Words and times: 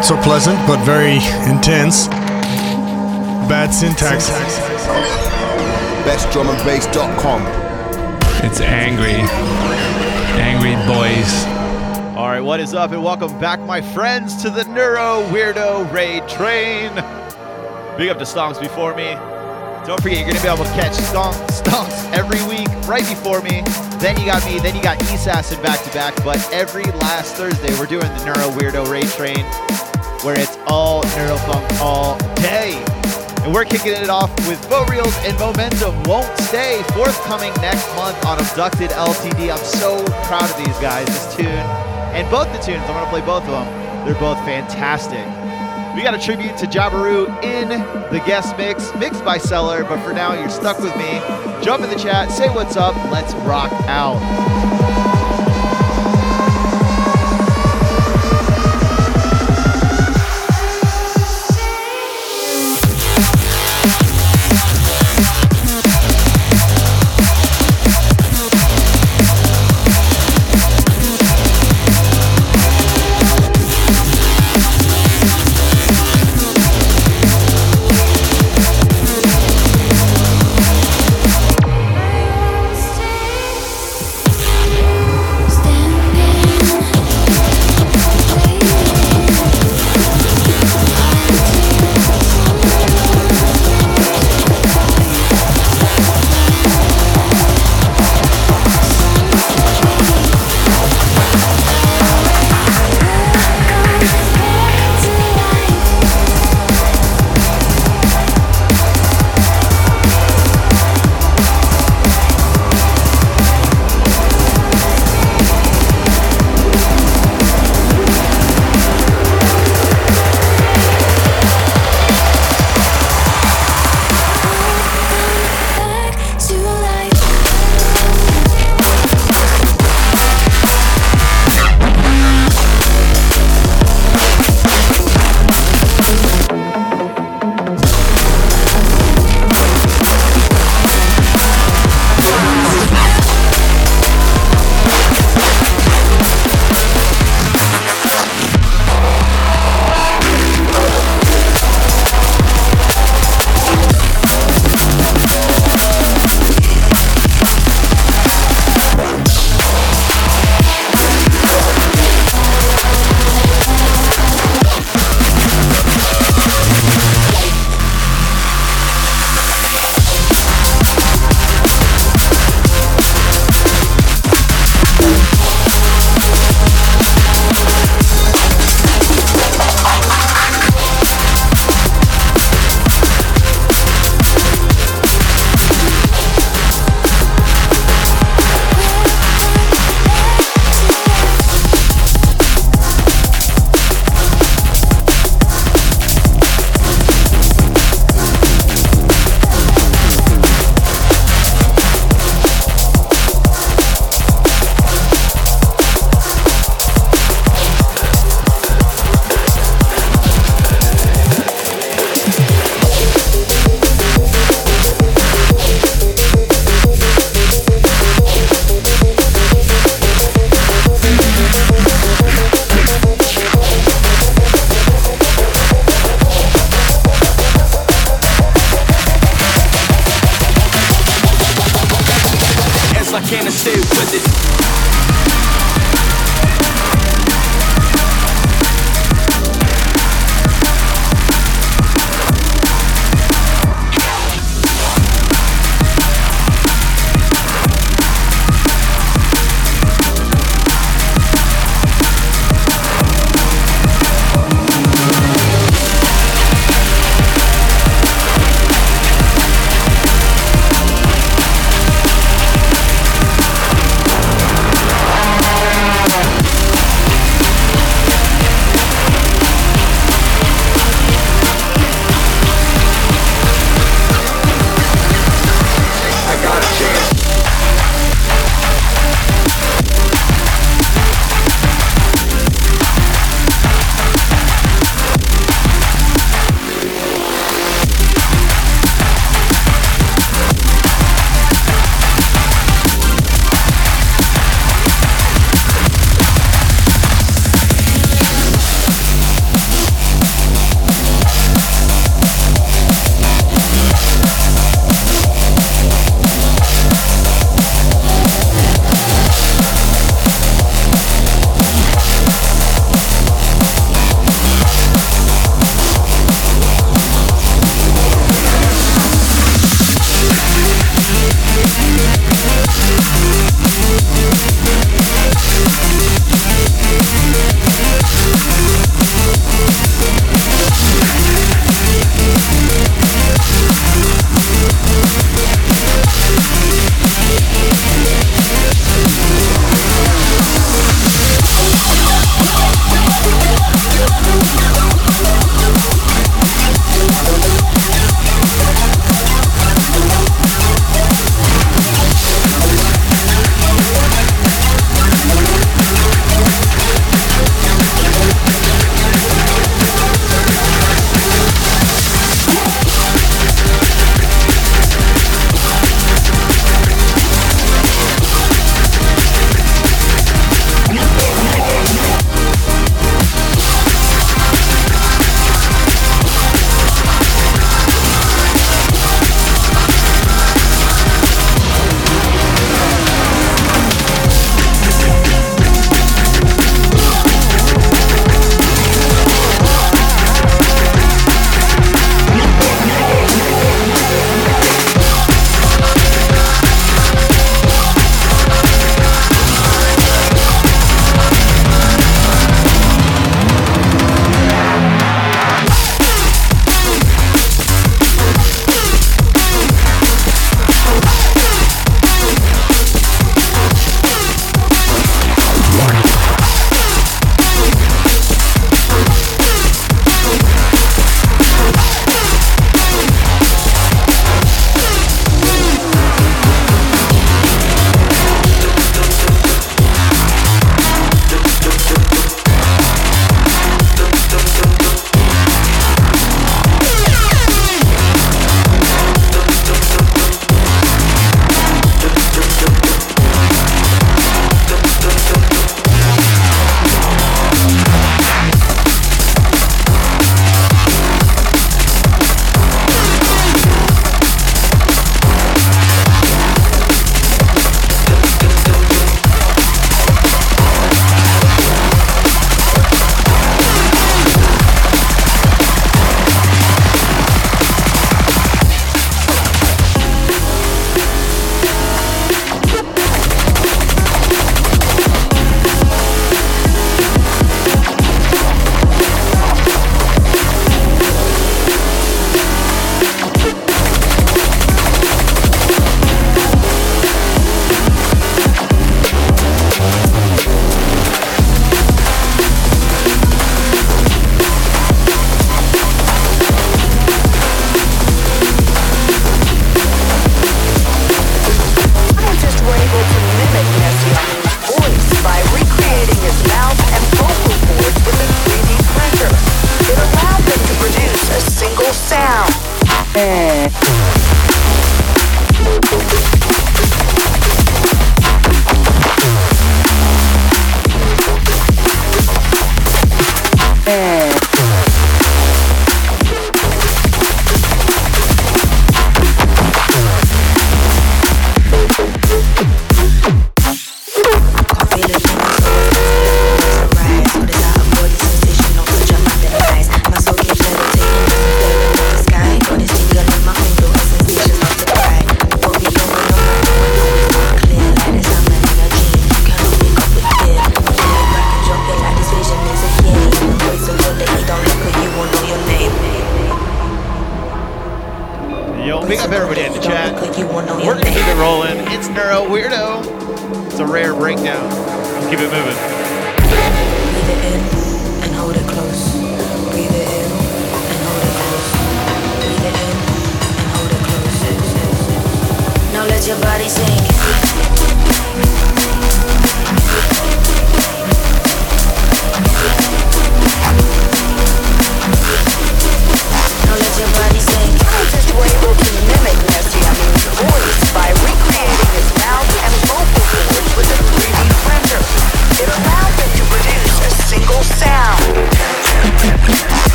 not 0.00 0.06
so 0.06 0.22
pleasant, 0.22 0.56
but 0.66 0.82
very 0.82 1.16
intense. 1.52 2.08
Bad 3.48 3.68
syntax. 3.68 4.30
BestDrumAndBass.com. 6.08 7.42
It's 8.42 8.62
angry. 8.62 9.20
Angry 10.40 10.72
boys. 10.86 11.44
All 12.16 12.28
right, 12.28 12.40
what 12.40 12.60
is 12.60 12.72
up, 12.72 12.92
and 12.92 13.04
welcome 13.04 13.38
back, 13.38 13.60
my 13.60 13.82
friends, 13.82 14.40
to 14.42 14.48
the 14.48 14.64
Neuro 14.64 15.22
Weirdo 15.28 15.92
Raid 15.92 16.26
Train. 16.30 16.94
Big 17.98 18.08
up 18.08 18.16
to 18.16 18.24
Stonks 18.24 18.58
before 18.58 18.94
me. 18.94 19.12
Don't 19.86 20.00
forget, 20.02 20.20
you're 20.20 20.28
going 20.28 20.36
to 20.36 20.42
be 20.42 20.48
able 20.48 20.64
to 20.64 20.70
catch 20.70 20.92
Stonks, 20.92 21.60
Stonks 21.60 22.10
every 22.12 22.42
week 22.48 22.68
right 22.88 23.06
before 23.06 23.42
me. 23.42 23.60
Then 23.98 24.18
you 24.18 24.24
got 24.24 24.46
me, 24.46 24.60
then 24.60 24.74
you 24.74 24.82
got 24.82 25.02
Assassin 25.02 25.60
back 25.62 25.82
to 25.84 25.92
back. 25.92 26.16
But 26.24 26.38
every 26.54 26.84
last 26.84 27.34
Thursday, 27.34 27.78
we're 27.78 27.84
doing 27.84 28.08
the 28.16 28.24
Neuro 28.24 28.48
Weirdo 28.56 28.90
Raid 28.90 29.08
Train, 29.08 29.44
where 30.24 30.38
it's 30.38 30.58
all 30.66 31.02
Neurofunk 31.02 31.80
all 31.80 32.18
day. 32.36 32.82
And 33.42 33.54
we're 33.54 33.64
kicking 33.64 33.92
it 33.92 34.10
off 34.10 34.30
with 34.46 34.60
Bo 34.68 34.84
Reels 34.84 35.16
and 35.24 35.38
Momentum 35.38 36.02
Won't 36.02 36.28
Stay, 36.40 36.82
forthcoming 36.92 37.52
next 37.62 37.88
month 37.96 38.22
on 38.26 38.38
Abducted 38.38 38.90
LTD. 38.90 39.50
I'm 39.50 39.64
so 39.64 40.04
proud 40.24 40.44
of 40.44 40.56
these 40.58 40.78
guys, 40.78 41.06
this 41.06 41.36
tune, 41.36 41.46
and 41.46 42.30
both 42.30 42.52
the 42.52 42.58
tunes. 42.58 42.82
I'm 42.82 42.94
going 42.94 43.04
to 43.04 43.10
play 43.10 43.22
both 43.22 43.44
of 43.44 43.50
them. 43.50 44.04
They're 44.04 44.20
both 44.20 44.36
fantastic. 44.44 45.24
We 45.96 46.02
got 46.02 46.14
a 46.14 46.18
tribute 46.18 46.56
to 46.58 46.66
Jabiru 46.66 47.42
in 47.42 47.68
the 47.68 48.22
guest 48.26 48.56
mix, 48.58 48.94
mixed 48.96 49.24
by 49.24 49.38
Cellar, 49.38 49.84
but 49.84 50.02
for 50.04 50.12
now, 50.12 50.34
you're 50.34 50.50
stuck 50.50 50.78
with 50.78 50.94
me. 50.96 51.20
Jump 51.64 51.82
in 51.82 51.90
the 51.90 51.98
chat, 51.98 52.30
say 52.30 52.48
what's 52.50 52.76
up, 52.76 52.94
let's 53.10 53.32
rock 53.46 53.72
out. 53.88 54.89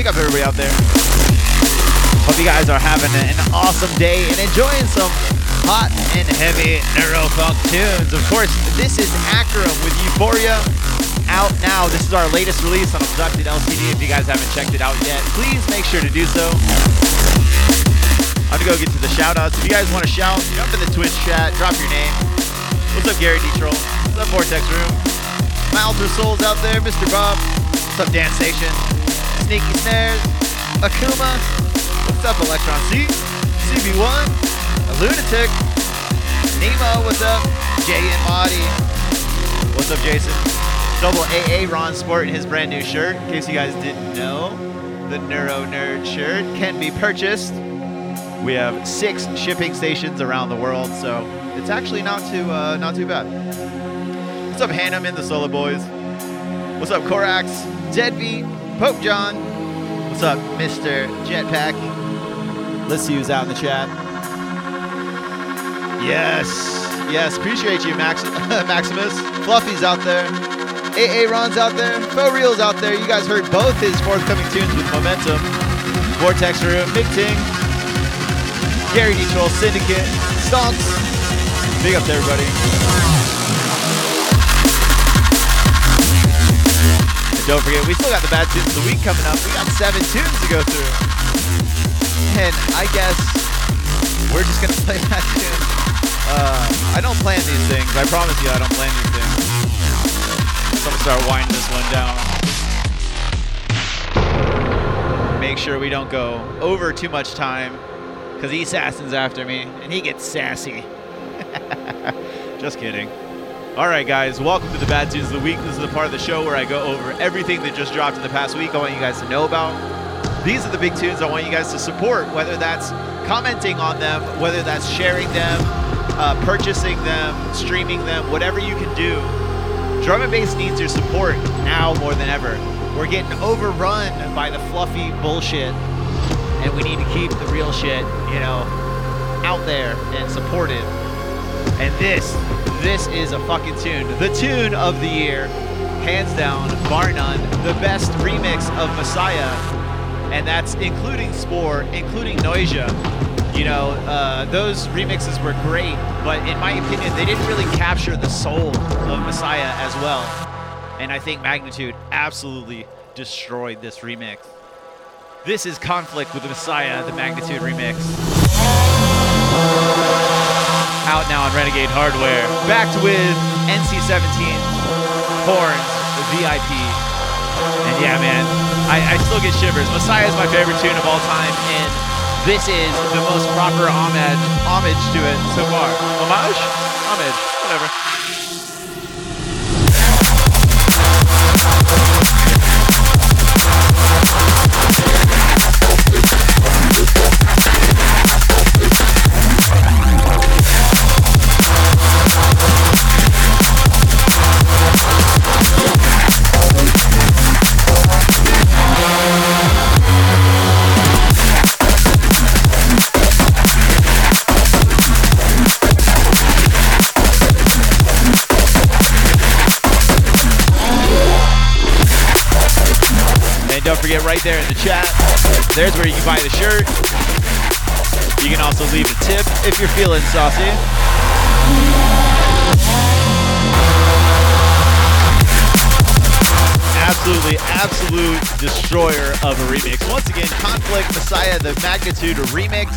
Big 0.00 0.08
up 0.08 0.16
everybody 0.16 0.40
out 0.40 0.56
there. 0.56 0.72
Hope 2.24 2.40
you 2.40 2.48
guys 2.48 2.72
are 2.72 2.80
having 2.80 3.12
an 3.20 3.36
awesome 3.52 3.92
day 4.00 4.24
and 4.32 4.40
enjoying 4.40 4.88
some 4.88 5.12
hot 5.68 5.92
and 6.16 6.24
heavy 6.40 6.80
neurofunk 6.96 7.52
tunes. 7.68 8.08
Of 8.16 8.24
course, 8.32 8.48
this 8.80 8.96
is 8.96 9.12
Akram 9.28 9.68
with 9.84 9.92
Euphoria 10.08 10.56
out 11.28 11.52
now. 11.60 11.84
This 11.92 12.00
is 12.08 12.16
our 12.16 12.24
latest 12.32 12.64
release 12.64 12.96
on 12.96 13.04
Abducted 13.12 13.44
LTD. 13.44 13.92
If 13.92 14.00
you 14.00 14.08
guys 14.08 14.24
haven't 14.24 14.48
checked 14.56 14.72
it 14.72 14.80
out 14.80 14.96
yet, 15.04 15.20
please 15.36 15.60
make 15.68 15.84
sure 15.84 16.00
to 16.00 16.08
do 16.08 16.24
so. 16.24 16.48
I'm 18.48 18.56
gonna 18.56 18.72
go 18.72 18.80
get 18.80 18.88
to 18.96 19.02
the 19.04 19.12
shout 19.12 19.36
outs. 19.36 19.60
If 19.60 19.68
you 19.68 19.74
guys 19.76 19.84
want 19.92 20.08
to 20.08 20.12
shout, 20.16 20.40
jump 20.56 20.72
in 20.72 20.80
the 20.80 20.88
Twitch 20.96 21.12
chat, 21.28 21.52
drop 21.60 21.76
your 21.76 21.92
name. 21.92 22.14
What's 22.96 23.04
up, 23.04 23.20
Gary 23.20 23.36
D-Troll? 23.44 23.76
What's 23.76 24.16
up, 24.16 24.32
Vortex 24.32 24.64
Room? 24.64 24.96
My 25.76 25.84
Alter 25.84 26.08
Souls 26.16 26.40
out 26.40 26.56
there, 26.64 26.80
Mr. 26.80 27.04
Bob. 27.12 27.36
What's 27.36 28.00
up, 28.00 28.08
Dance 28.16 28.40
Station? 28.40 28.72
Sneaky 29.50 29.78
Snares, 29.78 30.20
Akuma. 30.78 31.34
What's 32.06 32.24
up, 32.24 32.38
Electron 32.38 32.80
C? 32.88 33.04
CB1, 33.66 34.26
a 34.86 34.94
Lunatic, 35.02 35.50
Nemo, 36.60 37.04
what's 37.04 37.20
up? 37.20 37.42
Jay 37.84 37.98
and 37.98 38.22
Marty. 38.28 38.62
What's 39.74 39.90
up, 39.90 39.98
Jason? 40.04 40.32
Double 41.00 41.22
AA 41.22 41.66
Ron 41.68 41.96
sporting 41.96 42.32
his 42.32 42.46
brand 42.46 42.70
new 42.70 42.80
shirt. 42.80 43.16
In 43.16 43.28
case 43.28 43.48
you 43.48 43.54
guys 43.54 43.74
didn't 43.82 44.14
know, 44.14 44.56
the 45.08 45.18
Neuro 45.18 45.64
Nerd 45.64 46.06
shirt 46.06 46.44
can 46.56 46.78
be 46.78 46.92
purchased. 46.92 47.52
We 48.44 48.52
have 48.52 48.86
six 48.86 49.26
shipping 49.36 49.74
stations 49.74 50.20
around 50.20 50.50
the 50.50 50.56
world, 50.56 50.90
so 50.90 51.26
it's 51.56 51.70
actually 51.70 52.02
not 52.02 52.20
too 52.30 52.48
uh, 52.48 52.76
not 52.76 52.94
too 52.94 53.04
bad. 53.08 53.26
What's 54.46 54.62
up, 54.62 54.70
Hannum 54.70 55.08
and 55.08 55.16
the 55.16 55.24
Solo 55.24 55.48
Boys? 55.48 55.82
What's 56.78 56.92
up, 56.92 57.02
Corax, 57.02 57.64
Deadbeat, 57.92 58.44
Pope 58.80 59.02
John? 59.02 59.36
What's 60.08 60.22
up, 60.22 60.38
Mr. 60.56 61.04
Jetpack? 61.26 61.76
Let's 62.88 63.02
see 63.02 63.12
who's 63.12 63.28
out 63.28 63.42
in 63.42 63.50
the 63.50 63.54
chat. 63.54 63.86
Yes, 66.00 66.48
yes, 67.12 67.36
appreciate 67.36 67.84
you, 67.84 67.94
Max, 67.94 68.24
Maximus. 68.48 69.12
Fluffy's 69.44 69.82
out 69.82 70.00
there. 70.00 70.24
AA 70.96 71.30
Ron's 71.30 71.58
out 71.58 71.76
there. 71.76 72.00
Faux 72.16 72.32
Real's 72.32 72.58
out 72.58 72.76
there. 72.76 72.94
You 72.98 73.06
guys 73.06 73.26
heard 73.26 73.44
both 73.50 73.78
his 73.80 74.00
forthcoming 74.00 74.48
tunes 74.48 74.74
with 74.74 74.90
Momentum. 74.92 75.36
Vortex 76.16 76.64
Room, 76.64 76.88
Big 76.94 77.04
Ting, 77.12 77.36
Gary 78.96 79.12
D. 79.12 79.28
Troll, 79.36 79.50
Syndicate, 79.60 80.08
Stonks. 80.48 80.88
Big 81.84 81.96
up 81.96 82.04
to 82.04 82.12
everybody. 82.14 82.89
Don't 87.50 87.62
forget, 87.64 87.84
we 87.84 87.94
still 87.94 88.10
got 88.10 88.22
the 88.22 88.30
bad 88.30 88.46
tunes 88.54 88.68
of 88.68 88.78
the 88.78 88.86
week 88.86 89.02
coming 89.02 89.26
up. 89.26 89.34
We 89.42 89.50
got 89.50 89.66
seven 89.74 89.98
tunes 90.14 90.38
to 90.38 90.46
go 90.46 90.62
through. 90.62 90.86
And 92.38 92.54
I 92.78 92.86
guess 92.94 93.18
we're 94.30 94.46
just 94.46 94.62
gonna 94.62 94.72
play 94.86 94.98
that 95.10 95.18
tune. 95.34 95.58
Uh, 96.30 96.94
I 96.94 97.00
don't 97.02 97.18
plan 97.18 97.40
these 97.42 97.66
things. 97.66 97.90
I 97.96 98.06
promise 98.06 98.40
you, 98.40 98.50
I 98.50 98.58
don't 98.62 98.70
plan 98.78 98.94
these 99.02 99.10
things. 99.18 99.34
So 100.78 100.86
I'm 100.86 100.94
gonna 100.94 101.02
start 101.02 101.26
winding 101.26 101.50
this 101.50 101.66
one 101.74 101.82
down. 101.90 102.14
Make 105.40 105.58
sure 105.58 105.80
we 105.80 105.88
don't 105.88 106.08
go 106.08 106.38
over 106.60 106.92
too 106.92 107.08
much 107.08 107.34
time, 107.34 107.76
because 108.34 108.52
the 108.52 108.62
assassin's 108.62 109.12
after 109.12 109.44
me, 109.44 109.62
and 109.82 109.92
he 109.92 110.00
gets 110.00 110.24
sassy. 110.24 110.84
Just 112.60 112.78
kidding. 112.78 113.08
All 113.76 113.86
right, 113.88 114.06
guys, 114.06 114.40
welcome 114.40 114.70
to 114.72 114.78
the 114.78 114.86
Bad 114.86 115.12
Tunes 115.12 115.28
of 115.28 115.34
the 115.34 115.38
Week. 115.38 115.56
This 115.58 115.76
is 115.76 115.78
the 115.78 115.88
part 115.88 116.04
of 116.04 116.12
the 116.12 116.18
show 116.18 116.44
where 116.44 116.56
I 116.56 116.64
go 116.64 116.82
over 116.82 117.12
everything 117.22 117.62
that 117.62 117.76
just 117.76 117.92
dropped 117.92 118.16
in 118.16 118.22
the 118.22 118.28
past 118.28 118.58
week. 118.58 118.74
I 118.74 118.78
want 118.78 118.92
you 118.92 118.98
guys 118.98 119.20
to 119.20 119.28
know 119.28 119.44
about. 119.44 119.72
These 120.44 120.66
are 120.66 120.72
the 120.72 120.76
big 120.76 120.96
tunes 120.96 121.22
I 121.22 121.30
want 121.30 121.46
you 121.46 121.52
guys 121.52 121.70
to 121.72 121.78
support, 121.78 122.26
whether 122.34 122.56
that's 122.56 122.90
commenting 123.28 123.78
on 123.78 124.00
them, 124.00 124.22
whether 124.40 124.60
that's 124.64 124.88
sharing 124.90 125.28
them, 125.28 125.60
uh, 126.18 126.34
purchasing 126.44 126.96
them, 127.04 127.54
streaming 127.54 128.04
them, 128.06 128.28
whatever 128.32 128.58
you 128.58 128.74
can 128.74 128.92
do. 128.96 129.14
Drum 130.04 130.22
and 130.22 130.32
bass 130.32 130.56
needs 130.56 130.80
your 130.80 130.88
support 130.88 131.36
now 131.62 131.94
more 132.00 132.14
than 132.14 132.28
ever. 132.28 132.58
We're 132.98 133.06
getting 133.06 133.32
overrun 133.40 134.34
by 134.34 134.50
the 134.50 134.58
fluffy 134.70 135.12
bullshit, 135.22 135.72
and 135.72 136.74
we 136.74 136.82
need 136.82 136.98
to 136.98 137.10
keep 137.12 137.30
the 137.30 137.46
real 137.46 137.70
shit, 137.70 138.00
you 138.34 138.40
know, 138.40 138.66
out 139.44 139.64
there 139.64 139.94
and 140.16 140.28
supported. 140.28 140.82
And 141.80 141.94
this, 141.98 142.32
this 142.82 143.06
is 143.06 143.32
a 143.32 143.38
fucking 143.46 143.74
tune. 143.78 144.06
The 144.18 144.28
tune 144.34 144.74
of 144.74 145.00
the 145.00 145.06
year, 145.08 145.46
hands 146.04 146.30
down, 146.34 146.68
bar 146.90 147.10
none, 147.10 147.40
the 147.64 147.72
best 147.80 148.12
remix 148.18 148.68
of 148.76 148.94
Messiah, 148.98 149.48
and 150.30 150.46
that's 150.46 150.74
including 150.74 151.32
Spore, 151.32 151.84
including 151.94 152.36
Noisia. 152.40 152.86
You 153.56 153.64
know, 153.64 153.92
uh, 154.06 154.44
those 154.50 154.88
remixes 154.88 155.42
were 155.42 155.54
great, 155.62 155.94
but 156.22 156.46
in 156.46 156.58
my 156.58 156.72
opinion, 156.72 157.16
they 157.16 157.24
didn't 157.24 157.46
really 157.46 157.64
capture 157.78 158.14
the 158.14 158.28
soul 158.28 158.76
of 158.76 159.20
Messiah 159.20 159.72
as 159.76 159.94
well. 160.02 160.22
And 161.00 161.10
I 161.10 161.18
think 161.18 161.40
Magnitude 161.40 161.94
absolutely 162.12 162.86
destroyed 163.14 163.80
this 163.80 164.00
remix. 164.00 164.36
This 165.46 165.64
is 165.64 165.78
Konflict 165.78 166.34
with 166.34 166.42
the 166.42 166.50
Messiah, 166.50 167.02
the 167.06 167.14
Magnitude 167.14 167.62
remix. 167.62 167.96
Out 171.08 171.28
now 171.28 171.46
on 171.46 171.54
Renegade 171.56 171.88
Hardware. 171.88 172.44
Backed 172.68 173.00
with 173.00 173.36
NC17, 173.70 174.20
Horns, 175.48 175.90
VIP. 176.34 176.70
And 177.88 177.96
yeah, 178.00 178.16
man, 178.20 178.44
I, 178.88 179.00
I 179.04 179.16
still 179.24 179.40
get 179.40 179.54
shivers. 179.56 179.88
Messiah 179.90 180.28
is 180.28 180.34
my 180.34 180.46
favorite 180.48 180.80
tune 180.80 180.96
of 180.96 181.04
all 181.04 181.20
time, 181.28 181.54
and 181.76 181.90
this 182.48 182.68
is 182.68 182.92
the 183.12 183.22
most 183.28 183.48
proper 183.52 183.88
homage, 183.88 184.40
homage 184.64 185.02
to 185.12 185.20
it 185.20 185.38
so 185.56 185.64
far. 185.68 185.88
Homage? 186.24 186.60
Homage, 187.08 187.38
whatever. 187.64 188.49
Right 224.40 224.56
there 224.56 224.62
in 224.62 224.68
the 224.72 224.80
chat, 224.80 225.04
there's 225.76 225.92
where 226.00 226.08
you 226.08 226.14
can 226.16 226.24
buy 226.24 226.40
the 226.40 226.48
shirt. 226.56 226.88
You 228.40 228.48
can 228.48 228.64
also 228.64 228.88
leave 228.88 229.04
a 229.04 229.12
tip 229.20 229.44
if 229.68 229.76
you're 229.76 229.92
feeling 229.92 230.22
saucy. 230.32 230.64
Absolutely, 237.04 237.60
absolute 237.76 238.40
destroyer 238.56 239.36
of 239.44 239.60
a 239.60 239.66
remix. 239.68 240.08
Once 240.10 240.24
again, 240.30 240.48
Konflict 240.64 241.12
Messiah, 241.12 241.58
the 241.58 241.78
Magnitude 241.82 242.38
remix. 242.48 242.96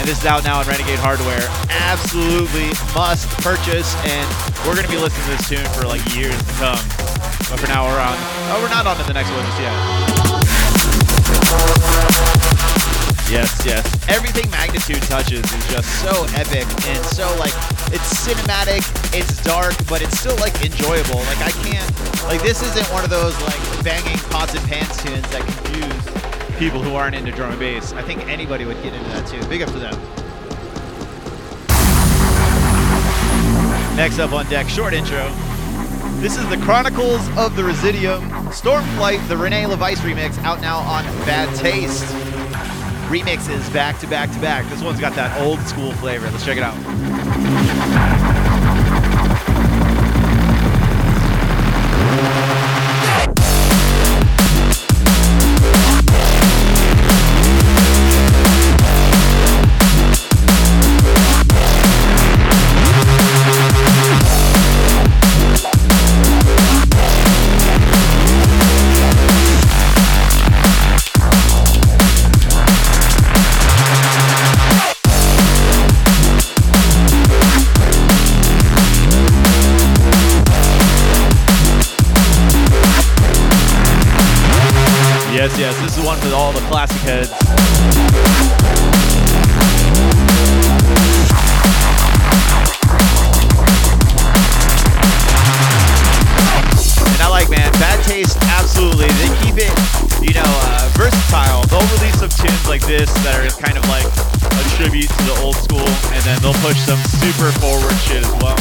And 0.00 0.08
this 0.08 0.18
is 0.18 0.26
out 0.26 0.42
now 0.42 0.58
on 0.58 0.66
Renegade 0.66 0.98
Hardware. 0.98 1.46
Absolutely 1.70 2.74
must 2.90 3.30
purchase, 3.38 3.94
and 4.02 4.26
we're 4.66 4.74
going 4.74 4.82
to 4.86 4.90
be 4.90 4.98
listening 4.98 5.30
to 5.30 5.36
this 5.38 5.48
tune 5.48 5.66
for 5.78 5.86
like 5.86 6.02
years 6.12 6.34
to 6.34 6.52
come. 6.58 6.82
But 7.54 7.62
for 7.62 7.68
now, 7.68 7.86
we're 7.86 8.02
on. 8.02 8.18
Oh, 8.50 8.58
we're 8.60 8.74
not 8.74 8.88
on 8.88 8.96
to 8.96 9.04
the 9.04 9.14
next 9.14 9.30
one 9.30 9.46
just 9.46 9.60
yet. 9.60 10.15
Yes, 13.28 13.50
yes. 13.66 13.82
Everything 14.08 14.48
Magnitude 14.50 15.02
touches 15.02 15.42
is 15.42 15.66
just 15.68 15.88
so 16.00 16.24
epic 16.34 16.64
and 16.86 17.04
so 17.06 17.26
like 17.38 17.52
it's 17.90 18.26
cinematic, 18.26 18.86
it's 19.12 19.42
dark, 19.42 19.74
but 19.88 20.00
it's 20.00 20.18
still 20.18 20.36
like 20.36 20.54
enjoyable. 20.64 21.18
Like 21.26 21.42
I 21.42 21.50
can't 21.62 22.22
like 22.24 22.42
this 22.42 22.62
isn't 22.62 22.86
one 22.92 23.02
of 23.02 23.10
those 23.10 23.34
like 23.42 23.84
banging 23.84 24.18
pots 24.30 24.54
and 24.54 24.64
pans 24.68 24.96
tunes 25.02 25.28
that 25.30 25.42
confuse 25.42 26.58
people 26.58 26.82
who 26.82 26.94
aren't 26.94 27.16
into 27.16 27.32
drum 27.32 27.50
and 27.50 27.58
bass. 27.58 27.92
I 27.92 28.02
think 28.02 28.26
anybody 28.28 28.64
would 28.64 28.80
get 28.82 28.94
into 28.94 29.08
that 29.10 29.26
too. 29.26 29.44
Big 29.48 29.62
up 29.62 29.70
to 29.70 29.78
them. 29.78 29.94
Next 33.96 34.18
up 34.18 34.32
on 34.32 34.46
deck, 34.48 34.68
short 34.68 34.94
intro. 34.94 35.45
This 36.18 36.38
is 36.38 36.48
the 36.48 36.56
Chronicles 36.56 37.28
of 37.36 37.56
the 37.56 37.62
Residium, 37.62 38.22
Stormflight, 38.48 39.28
the 39.28 39.36
Rene 39.36 39.64
LaVice 39.64 39.98
remix, 39.98 40.38
out 40.38 40.62
now 40.62 40.78
on 40.78 41.04
Bad 41.26 41.54
Taste. 41.54 42.04
Remixes 43.10 43.70
back 43.72 43.98
to 44.00 44.06
back 44.06 44.32
to 44.32 44.40
back. 44.40 44.68
This 44.70 44.82
one's 44.82 44.98
got 44.98 45.14
that 45.14 45.38
old 45.42 45.60
school 45.60 45.92
flavor. 45.92 46.28
Let's 46.30 46.44
check 46.44 46.56
it 46.56 46.62
out. 46.62 48.45
All 86.36 86.52
the 86.52 86.60
classic 86.68 87.00
heads. 87.00 87.32
And 97.08 97.22
I 97.24 97.28
like, 97.30 97.48
man, 97.48 97.72
Bad 97.80 98.04
Taste, 98.04 98.36
absolutely. 98.52 99.08
They 99.16 99.32
keep 99.40 99.56
it, 99.56 99.72
you 100.20 100.36
know, 100.36 100.44
uh, 100.44 100.92
versatile. 100.92 101.64
They'll 101.72 101.80
release 101.96 102.20
some 102.20 102.28
tunes 102.28 102.68
like 102.68 102.84
this 102.84 103.08
that 103.24 103.40
are 103.40 103.48
kind 103.56 103.80
of 103.80 103.88
like 103.88 104.04
a 104.04 104.64
tribute 104.76 105.08
to 105.08 105.22
the 105.24 105.40
old 105.40 105.56
school, 105.56 105.88
and 106.12 106.20
then 106.28 106.36
they'll 106.44 106.60
push 106.60 106.76
some 106.84 107.00
super 107.16 107.48
forward 107.64 107.96
shit 108.04 108.20
as 108.20 108.34
well. 108.44 108.60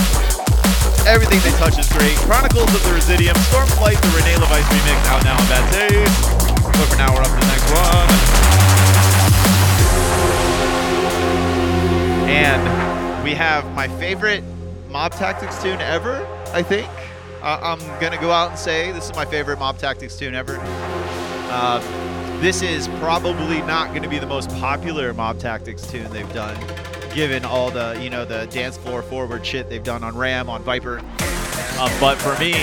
Everything 1.03 1.43
they 1.43 1.51
touch 1.59 1.77
is 1.77 1.91
great. 1.91 2.15
Chronicles 2.23 2.71
of 2.71 2.81
the 2.87 2.95
Residium, 2.95 3.35
Stormflight, 3.51 3.99
the 3.99 4.11
Rene 4.15 4.39
LaVice 4.39 4.63
remix, 4.63 4.95
out 5.11 5.27
now 5.27 5.35
on 5.35 5.45
Bad 5.51 5.67
Taste. 5.75 6.44
But 6.77 6.87
for 6.89 6.97
now, 6.97 7.13
we're 7.13 7.21
up 7.21 7.27
to 7.27 7.33
the 7.33 7.47
next 7.47 7.71
one. 7.71 8.09
And 12.29 13.23
we 13.23 13.33
have 13.33 13.65
my 13.73 13.87
favorite 13.97 14.43
Mob 14.89 15.13
Tactics 15.13 15.61
tune 15.61 15.79
ever, 15.79 16.27
I 16.53 16.61
think. 16.61 16.89
Uh, 17.41 17.59
I'm 17.61 17.99
gonna 18.01 18.19
go 18.19 18.31
out 18.31 18.49
and 18.49 18.59
say 18.59 18.91
this 18.91 19.09
is 19.09 19.15
my 19.15 19.23
favorite 19.23 19.59
Mob 19.59 19.77
Tactics 19.77 20.17
tune 20.17 20.35
ever. 20.35 20.57
Uh, 21.49 21.79
this 22.41 22.61
is 22.61 22.87
probably 22.99 23.61
not 23.61 23.93
gonna 23.93 24.09
be 24.09 24.19
the 24.19 24.25
most 24.25 24.49
popular 24.51 25.13
Mob 25.13 25.39
Tactics 25.39 25.85
tune 25.87 26.11
they've 26.11 26.33
done, 26.33 26.57
given 27.13 27.45
all 27.45 27.71
the 27.71 27.97
you 28.01 28.09
know 28.09 28.25
the 28.25 28.47
dance 28.47 28.77
floor 28.77 29.01
forward 29.01 29.45
shit 29.45 29.69
they've 29.69 29.83
done 29.83 30.03
on 30.03 30.17
Ram, 30.17 30.49
on 30.49 30.61
Viper. 30.63 31.01
Uh, 31.77 31.99
but 31.99 32.17
for 32.17 32.37
me, 32.39 32.53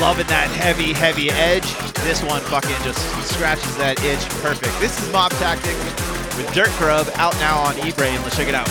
loving 0.00 0.26
that 0.26 0.48
heavy, 0.52 0.92
heavy 0.92 1.30
edge, 1.30 1.64
this 2.02 2.22
one 2.22 2.40
fucking 2.42 2.76
just 2.82 2.98
scratches 3.28 3.76
that 3.76 4.02
itch 4.04 4.20
perfect. 4.42 4.78
This 4.80 5.00
is 5.02 5.12
Mob 5.12 5.30
Tactic 5.32 5.76
with 6.36 6.52
Dirt 6.54 6.70
Grub 6.78 7.08
out 7.14 7.34
now 7.34 7.58
on 7.58 7.74
Eatbrain. 7.76 8.22
Let's 8.22 8.36
check 8.36 8.48
it 8.48 8.54
out. 8.54 8.68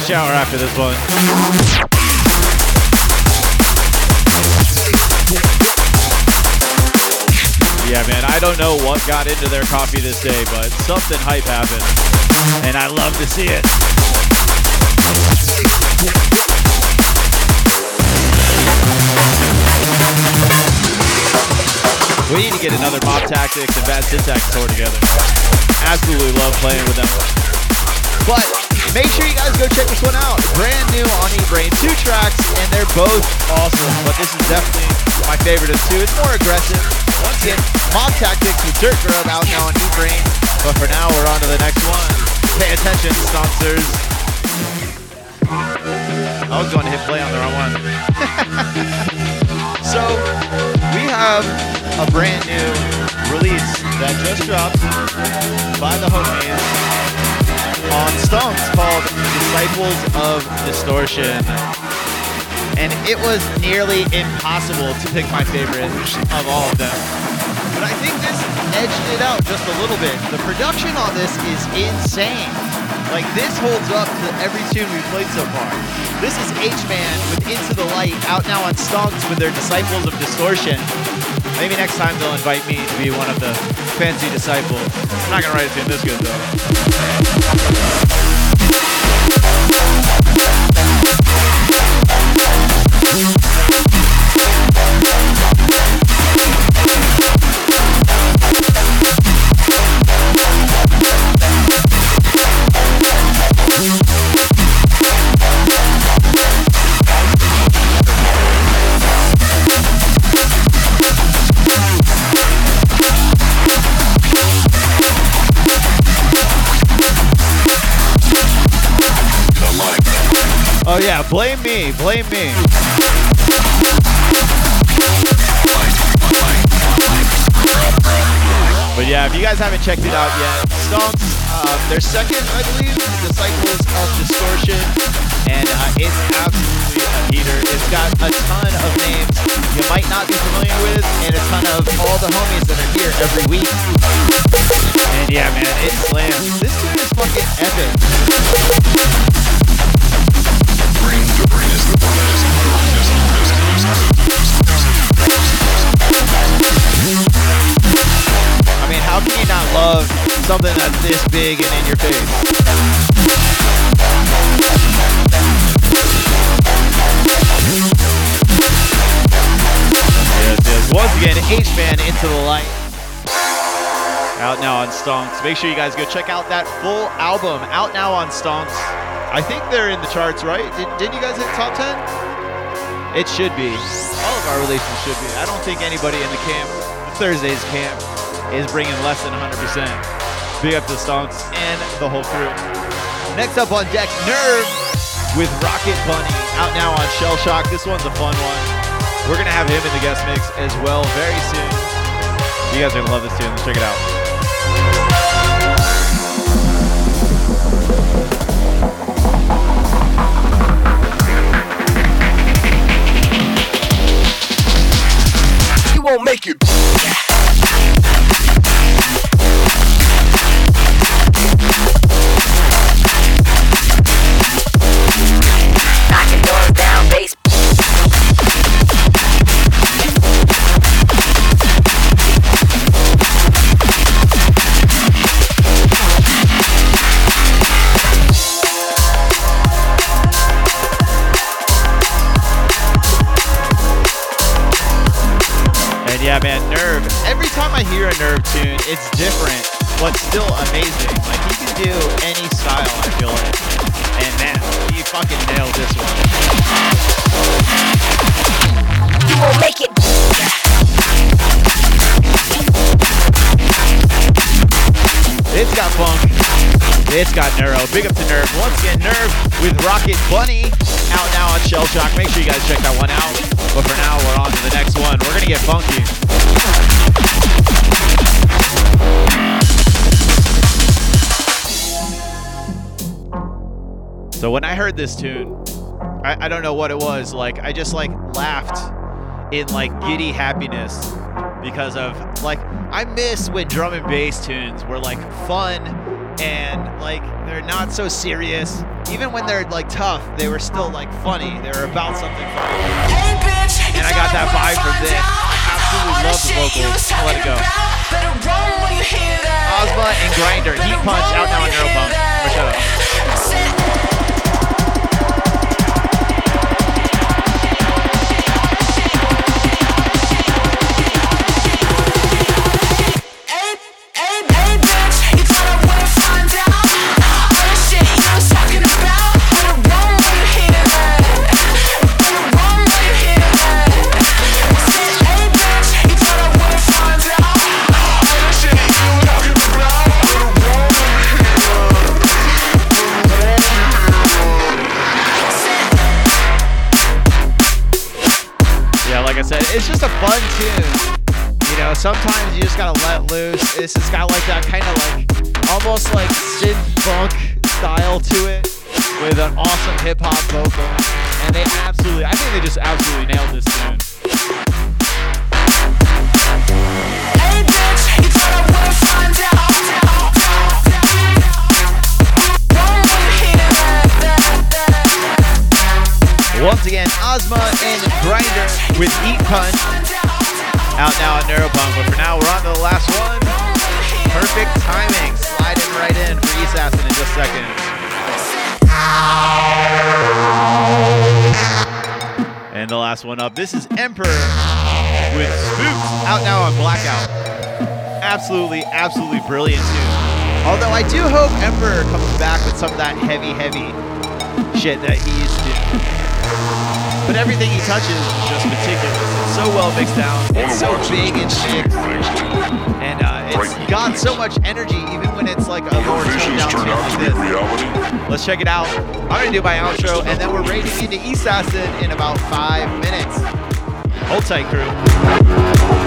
A 0.00 0.06
shower 0.06 0.32
after 0.32 0.56
this 0.56 0.70
one. 0.78 0.94
Yeah, 7.90 8.06
man, 8.06 8.24
I 8.24 8.38
don't 8.40 8.58
know 8.58 8.76
what 8.86 9.04
got 9.06 9.26
into 9.26 9.48
their 9.48 9.64
coffee 9.64 10.00
this 10.00 10.22
day, 10.22 10.44
but 10.52 10.70
something 10.86 11.18
hype 11.20 11.44
happened. 11.44 11.84
And 12.66 12.76
I 12.76 12.86
love 12.86 13.16
to 13.18 13.26
see 13.26 13.48
it. 13.48 13.64
We 22.32 22.42
need 22.44 22.52
to 22.52 22.62
get 22.62 22.72
another 22.78 23.00
Mob 23.04 23.28
Tactics 23.28 23.76
and 23.76 23.86
Bad 23.86 24.04
Syntax 24.04 24.50
tour 24.52 24.68
together. 24.68 24.98
Absolutely 25.84 26.32
love 26.38 26.54
playing 26.62 26.84
with 26.84 26.96
them. 26.96 27.10
But 28.26 28.59
make 28.94 29.10
sure 29.14 29.26
you 29.26 29.34
guys 29.36 29.52
go 29.54 29.68
check 29.70 29.86
this 29.86 30.02
one 30.02 30.16
out. 30.18 30.42
Brand 30.58 30.90
new 30.90 31.06
on 31.22 31.30
Eatbrain. 31.38 31.70
Two 31.78 31.94
tracks, 32.02 32.34
and 32.58 32.66
they're 32.74 32.90
both 32.96 33.22
awesome. 33.54 33.94
But 34.02 34.18
this 34.18 34.34
is 34.34 34.42
definitely 34.50 34.90
my 35.26 35.36
favorite 35.46 35.70
of 35.70 35.78
two. 35.90 36.02
It's 36.02 36.14
more 36.18 36.32
aggressive. 36.34 36.82
Once 37.22 37.38
again, 37.44 37.60
Mob 37.94 38.10
Tactics 38.18 38.58
with 38.66 38.74
Dirt 38.82 38.98
Grub 39.06 39.26
out 39.30 39.46
now 39.46 39.68
on 39.68 39.74
Eatbrain. 39.78 40.18
But 40.66 40.74
for 40.78 40.88
now, 40.90 41.08
we're 41.12 41.28
on 41.30 41.38
to 41.44 41.48
the 41.48 41.58
next 41.62 41.82
one. 41.86 42.10
Pay 42.58 42.72
attention, 42.74 43.14
sponsors. 43.30 43.86
I 45.50 46.58
was 46.58 46.70
going 46.72 46.84
to 46.84 46.92
hit 46.92 47.00
play 47.06 47.22
on 47.22 47.30
the 47.30 47.38
wrong 47.38 47.54
one. 47.54 47.72
so, 49.86 50.02
we 50.94 51.02
have 51.06 51.46
a 52.00 52.06
brand 52.10 52.44
new 52.46 52.68
release 53.30 53.70
that 54.02 54.14
just 54.24 54.42
dropped 54.46 54.80
by 55.78 55.96
the 55.98 56.08
homies 56.10 57.09
on 57.90 58.10
Stonks 58.22 58.64
called 58.78 59.02
Disciples 59.10 59.98
of 60.22 60.46
Distortion. 60.66 61.42
And 62.78 62.94
it 63.04 63.18
was 63.18 63.42
nearly 63.60 64.06
impossible 64.14 64.94
to 64.94 65.06
pick 65.12 65.26
my 65.34 65.44
favorite 65.44 65.90
of 66.32 66.44
all 66.46 66.70
of 66.70 66.78
them. 66.78 66.94
But 67.74 67.84
I 67.84 67.94
think 67.98 68.14
this 68.22 68.38
edged 68.78 69.06
it 69.12 69.20
out 69.20 69.42
just 69.44 69.66
a 69.66 69.74
little 69.82 69.98
bit. 69.98 70.14
The 70.30 70.38
production 70.46 70.94
on 70.96 71.12
this 71.14 71.34
is 71.50 71.60
insane. 71.74 72.50
Like 73.10 73.26
this 73.34 73.50
holds 73.58 73.90
up 73.90 74.06
to 74.06 74.28
every 74.38 74.62
tune 74.70 74.86
we've 74.94 75.10
played 75.10 75.26
so 75.34 75.42
far. 75.50 75.70
This 76.22 76.38
is 76.38 76.48
H-Man 76.62 77.16
with 77.34 77.42
Into 77.50 77.74
the 77.74 77.84
Light 77.96 78.14
out 78.30 78.46
now 78.46 78.62
on 78.62 78.74
Stonks 78.74 79.28
with 79.28 79.38
their 79.38 79.50
Disciples 79.50 80.06
of 80.06 80.14
Distortion. 80.20 80.78
Maybe 81.60 81.76
next 81.76 81.98
time 81.98 82.18
they'll 82.18 82.32
invite 82.32 82.66
me 82.66 82.76
to 82.76 82.98
be 82.98 83.10
one 83.10 83.28
of 83.28 83.38
the 83.38 83.52
fancy 83.98 84.30
disciples. 84.30 84.80
I'm 85.26 85.30
not 85.30 85.42
gonna 85.42 85.52
write 85.52 85.70
a 85.70 85.74
tune 85.74 85.86
this 85.88 86.02
good 86.02 86.18
though. 86.18 87.89
Oh 121.00 121.02
yeah, 121.02 121.24
blame 121.32 121.56
me, 121.64 121.96
blame 121.96 122.28
me. 122.28 122.52
But 128.92 129.08
yeah, 129.08 129.24
if 129.24 129.32
you 129.32 129.40
guys 129.40 129.56
haven't 129.56 129.80
checked 129.80 130.04
it 130.04 130.12
out 130.12 130.28
yet, 130.36 130.68
Stonks, 130.92 131.24
uh, 131.56 131.72
their 131.88 132.04
second, 132.04 132.44
I 132.52 132.60
believe, 132.76 132.92
Disciples 133.24 133.80
of 133.80 134.06
Distortion, 134.20 134.76
and 135.48 135.64
uh, 135.72 136.04
it's 136.04 136.20
absolutely 136.36 137.00
a 137.00 137.20
heater. 137.32 137.56
It's 137.72 137.88
got 137.88 138.12
a 138.20 138.28
ton 138.28 138.68
of 138.68 138.92
names 139.00 139.32
you 139.72 139.84
might 139.88 140.04
not 140.12 140.28
be 140.28 140.36
familiar 140.36 140.76
with, 140.84 141.04
and 141.24 141.32
a 141.32 141.40
ton 141.48 141.64
of 141.80 141.88
all 142.04 142.20
the 142.20 142.28
homies 142.28 142.68
that 142.68 142.76
are 142.76 142.92
here 143.00 143.08
every 143.24 143.48
week. 143.48 143.72
And 145.16 145.32
yeah, 145.32 145.48
man, 145.56 145.64
it 145.80 145.96
slams. 146.12 146.60
This 146.60 146.76
tune 146.76 147.00
is 147.00 147.08
fucking 147.16 147.48
epic. 147.56 149.49
I 158.80 158.86
mean, 158.88 159.02
how 159.02 159.18
can 159.20 159.38
you 159.38 159.46
not 159.46 159.66
love 159.74 160.06
something 160.46 160.74
that's 160.76 161.02
this 161.02 161.26
big 161.28 161.60
and 161.62 161.72
in 161.80 161.86
your 161.86 161.96
face? 161.96 162.50
Once 170.92 171.16
again, 171.18 171.38
H-Man 171.48 172.00
into 172.00 172.26
the 172.26 172.42
light. 172.46 172.66
Out 174.40 174.58
now 174.60 174.80
on 174.80 174.88
Stonks. 174.88 175.42
Make 175.44 175.56
sure 175.56 175.70
you 175.70 175.76
guys 175.76 175.94
go 175.94 176.04
check 176.04 176.28
out 176.28 176.48
that 176.48 176.66
full 176.82 177.08
album. 177.20 177.62
Out 177.70 177.92
now 177.94 178.12
on 178.12 178.28
Stonks. 178.28 178.99
I 179.30 179.38
think 179.38 179.62
they're 179.70 179.94
in 179.94 180.02
the 180.02 180.10
charts, 180.10 180.42
right? 180.42 180.66
Did, 180.74 180.90
didn't 180.98 181.14
you 181.14 181.22
guys 181.22 181.38
hit 181.38 181.46
top 181.54 181.70
10? 181.78 181.86
It 183.14 183.30
should 183.30 183.54
be. 183.54 183.70
All 183.70 184.36
of 184.42 184.44
our 184.50 184.58
relations 184.58 184.98
should 185.06 185.14
be. 185.22 185.30
I 185.38 185.46
don't 185.46 185.62
think 185.62 185.86
anybody 185.86 186.18
in 186.18 186.30
the 186.34 186.42
camp, 186.50 186.66
the 186.66 187.14
Thursdays 187.14 187.62
camp, 187.70 187.94
is 188.50 188.66
bringing 188.74 188.94
less 189.06 189.22
than 189.22 189.30
100%. 189.30 189.86
Big 190.66 190.74
up 190.74 190.82
to 190.90 190.92
the 190.94 190.98
Stonks 190.98 191.46
and 191.54 191.78
the 192.02 192.10
whole 192.10 192.26
crew. 192.26 192.50
Next 193.38 193.54
up 193.54 193.70
on 193.70 193.86
deck, 193.94 194.10
Nerve 194.26 194.66
with 195.38 195.50
Rocket 195.62 195.98
Bunny 196.10 196.34
out 196.58 196.74
now 196.74 196.90
on 196.90 197.06
Shell 197.22 197.38
Shock. 197.46 197.70
This 197.70 197.86
one's 197.86 198.02
a 198.02 198.14
fun 198.18 198.34
one. 198.34 198.60
We're 199.30 199.38
gonna 199.38 199.54
have 199.54 199.70
him 199.70 199.78
in 199.78 199.92
the 199.94 200.02
guest 200.02 200.26
mix 200.26 200.42
as 200.58 200.74
well 200.82 201.06
very 201.14 201.38
soon. 201.54 201.70
You 202.74 202.82
guys 202.82 202.90
are 202.98 202.98
gonna 202.98 203.14
love 203.14 203.22
this 203.22 203.38
tune. 203.38 203.46
Let's 203.46 203.62
check 203.62 203.78
it 203.78 203.82
out. 203.82 204.19
Won't 216.10 216.24
make 216.24 216.46
it. 216.48 216.60
Tune, 248.60 248.76
it's 248.92 249.08
different, 249.16 249.64
but 250.00 250.12
still 250.16 250.48
amazing. 250.68 251.16
Like 251.24 251.40
he 251.48 251.54
can 251.64 251.72
do 251.80 251.94
any 252.28 252.44
style, 252.52 252.84
I 252.84 253.08
feel 253.16 253.32
like. 253.32 253.56
And 254.20 254.32
man, 254.36 254.58
he 254.92 255.00
fucking 255.00 255.40
nailed 255.48 255.72
this 255.72 255.92
one. 255.96 256.16
You 259.28 259.36
won't 259.40 259.60
make 259.60 259.80
it. 259.80 259.90
It's 265.56 265.74
got 265.74 265.90
funk. 265.96 266.20
It's 267.12 267.32
got 267.32 267.50
Neuro. 267.58 267.80
Big 267.92 268.06
up 268.06 268.14
to 268.14 268.26
Nerve. 268.28 268.50
Once 268.60 268.78
again, 268.80 269.00
Nerve 269.00 269.32
with 269.62 269.74
Rocket 269.84 270.16
Bunny 270.30 270.64
out 271.16 271.28
now 271.32 271.52
on 271.52 271.60
Shell 271.60 271.86
Shock. 271.86 272.14
Make 272.16 272.28
sure 272.28 272.42
you 272.42 272.48
guys 272.48 272.62
check 272.68 272.78
that 272.78 272.96
one 273.00 273.10
out. 273.10 273.34
But 273.74 273.88
for 273.88 273.96
now, 273.96 274.18
we're 274.20 274.38
on 274.44 274.50
to 274.52 274.62
the 274.68 274.74
next 274.76 274.98
one. 274.98 275.18
We're 275.24 275.34
gonna 275.34 275.46
get 275.46 275.60
funky. 275.64 276.04
So 284.40 284.50
when 284.50 284.64
I 284.64 284.74
heard 284.74 284.96
this 284.96 285.14
tune, 285.14 285.54
I, 286.24 286.46
I 286.46 286.48
don't 286.48 286.62
know 286.62 286.72
what 286.72 286.90
it 286.90 286.96
was. 286.96 287.34
Like 287.34 287.58
I 287.58 287.72
just 287.72 287.92
like 287.92 288.10
laughed 288.34 288.90
in 289.52 289.66
like 289.68 289.90
giddy 290.00 290.32
happiness 290.32 291.10
because 291.62 291.94
of 291.94 292.16
like 292.42 292.58
I 292.90 293.04
miss 293.04 293.50
when 293.50 293.68
drum 293.68 293.92
and 293.92 294.06
bass 294.06 294.44
tunes 294.44 294.82
were 294.86 294.98
like 294.98 295.18
fun 295.46 295.86
and 296.40 297.00
like 297.02 297.22
they're 297.46 297.60
not 297.60 297.92
so 297.92 298.08
serious. 298.08 298.82
Even 299.10 299.30
when 299.30 299.44
they're 299.44 299.68
like 299.68 299.90
tough, 299.90 300.24
they 300.38 300.48
were 300.48 300.58
still 300.58 300.90
like 300.90 301.12
funny. 301.22 301.50
They 301.60 301.70
were 301.78 301.84
about 301.84 302.16
something 302.16 302.48
funny. 302.56 302.80
And 303.92 304.06
I 304.06 304.12
got 304.12 304.32
that 304.32 304.48
vibe 304.56 304.80
from 304.80 305.04
this. 305.04 305.49
Absolutely 306.00 306.24
love 306.24 306.40
the 306.40 306.80
vocals. 306.80 307.12
I'll 307.12 307.26
let 307.26 307.36
it 307.36 307.44
go. 307.44 307.56
Ozma 309.80 310.08
and 310.16 310.34
Grinder, 310.34 310.74
Heat 310.74 310.96
Punch 311.04 311.28
out 311.36 311.48
now 311.48 311.62
on 311.62 311.70
Neuropunk. 311.70 312.10
Or 312.44 312.50
shut 312.50 312.66
up. 312.74 313.79
Sometimes 352.00 352.56
you 352.56 352.62
just 352.62 352.78
gotta 352.78 352.98
let 353.04 353.30
loose. 353.30 353.76
This 353.76 353.92
has 353.92 354.08
got 354.08 354.30
like 354.30 354.46
that 354.46 354.64
kind 354.64 354.80
of 354.88 354.96
like 355.04 355.28
almost 355.68 356.08
like 356.14 356.30
synth 356.56 356.80
funk 357.04 357.30
style 357.76 358.18
to 358.18 358.48
it 358.48 358.64
with 359.20 359.36
an 359.36 359.52
awesome 359.58 359.98
hip 360.00 360.16
hop 360.18 360.40
vocal. 360.48 360.80
And 361.44 361.54
they 361.54 361.62
absolutely, 361.84 362.24
I 362.24 362.32
think 362.32 362.56
they 362.56 362.64
just 362.64 362.78
absolutely 362.80 363.36
nailed 363.36 363.52
this 363.52 363.68
tune. 363.68 364.00
Once 376.64 376.86
again, 376.86 377.08
Ozma 377.20 377.60
and 377.84 378.00
Grinder 378.24 378.68
with 378.96 379.12
Eat 379.28 379.40
Punch 379.44 380.29
out 380.96 381.14
now 381.20 381.36
on 381.36 381.44
Neuropunk. 381.44 381.90
But 381.94 382.10
for 382.10 382.16
now, 382.16 382.38
we're 382.38 382.50
on 382.50 382.62
to 382.62 382.72
the 382.72 382.82
last 382.82 383.06
one. 383.18 383.40
Perfect 384.32 384.70
timing. 384.82 385.36
Slide 385.36 385.76
Sliding 385.76 385.94
right 385.98 386.16
in 386.30 386.38
for 386.38 386.50
Assassin 386.64 387.00
in 387.00 387.14
just 387.14 387.20
a 387.20 387.44
second. 387.44 387.66
And 392.72 392.88
the 392.88 392.96
last 392.96 393.24
one 393.24 393.40
up. 393.40 393.54
This 393.54 393.74
is 393.74 393.86
Emperor 393.98 394.24
with 395.36 395.52
Spooks 395.52 396.24
out 396.26 396.42
now 396.42 396.62
on 396.62 396.74
Blackout. 396.76 397.28
Absolutely, 398.22 398.84
absolutely 398.84 399.40
brilliant 399.46 399.82
tune. 399.82 400.66
Although 400.66 400.90
I 400.90 401.02
do 401.08 401.22
hope 401.22 401.50
Emperor 401.62 402.02
comes 402.10 402.38
back 402.38 402.64
with 402.64 402.76
some 402.76 402.90
of 402.90 402.96
that 402.96 403.16
heavy, 403.16 403.52
heavy 403.52 403.90
shit 404.78 405.00
that 405.02 405.18
he 405.18 405.30
used 405.40 405.58
to 405.58 405.64
do. 405.64 405.74
But 407.26 407.36
everything 407.36 407.70
he 407.70 407.80
touches 407.80 408.10
is 408.10 408.48
just 408.48 408.66
meticulous. 408.66 409.39
So 409.50 409.66
well 409.74 409.94
mixed 409.98 410.16
down. 410.16 410.56
It's 410.56 410.78
so 410.78 410.96
big 411.10 411.34
and 411.34 411.50
thick. 411.50 411.90
And 413.02 413.20
uh, 413.20 413.50
it's 413.52 413.90
got 413.90 414.16
so 414.16 414.36
much 414.36 414.56
energy 414.64 414.96
even 415.12 415.34
when 415.34 415.48
it's 415.48 415.66
like 415.66 415.82
a 415.90 415.96
lower 415.96 416.24
tone 416.24 416.56
down 416.56 416.70
tune 416.70 416.86
like 416.86 417.18
this. 417.18 418.30
Let's 418.30 418.46
check 418.46 418.60
it 418.60 418.68
out. 418.68 418.86
I'm 419.28 419.44
gonna 419.44 419.50
do 419.50 419.60
my 419.60 419.74
outro 419.76 420.24
and 420.24 420.40
then 420.40 420.52
we're 420.52 420.62
raiding 420.62 420.92
into 421.02 421.18
Assassin 421.32 422.04
in 422.04 422.12
about 422.12 422.38
five 422.42 422.88
minutes. 423.00 423.36
Hold 424.28 424.46
tight, 424.46 424.66
crew. 424.66 425.99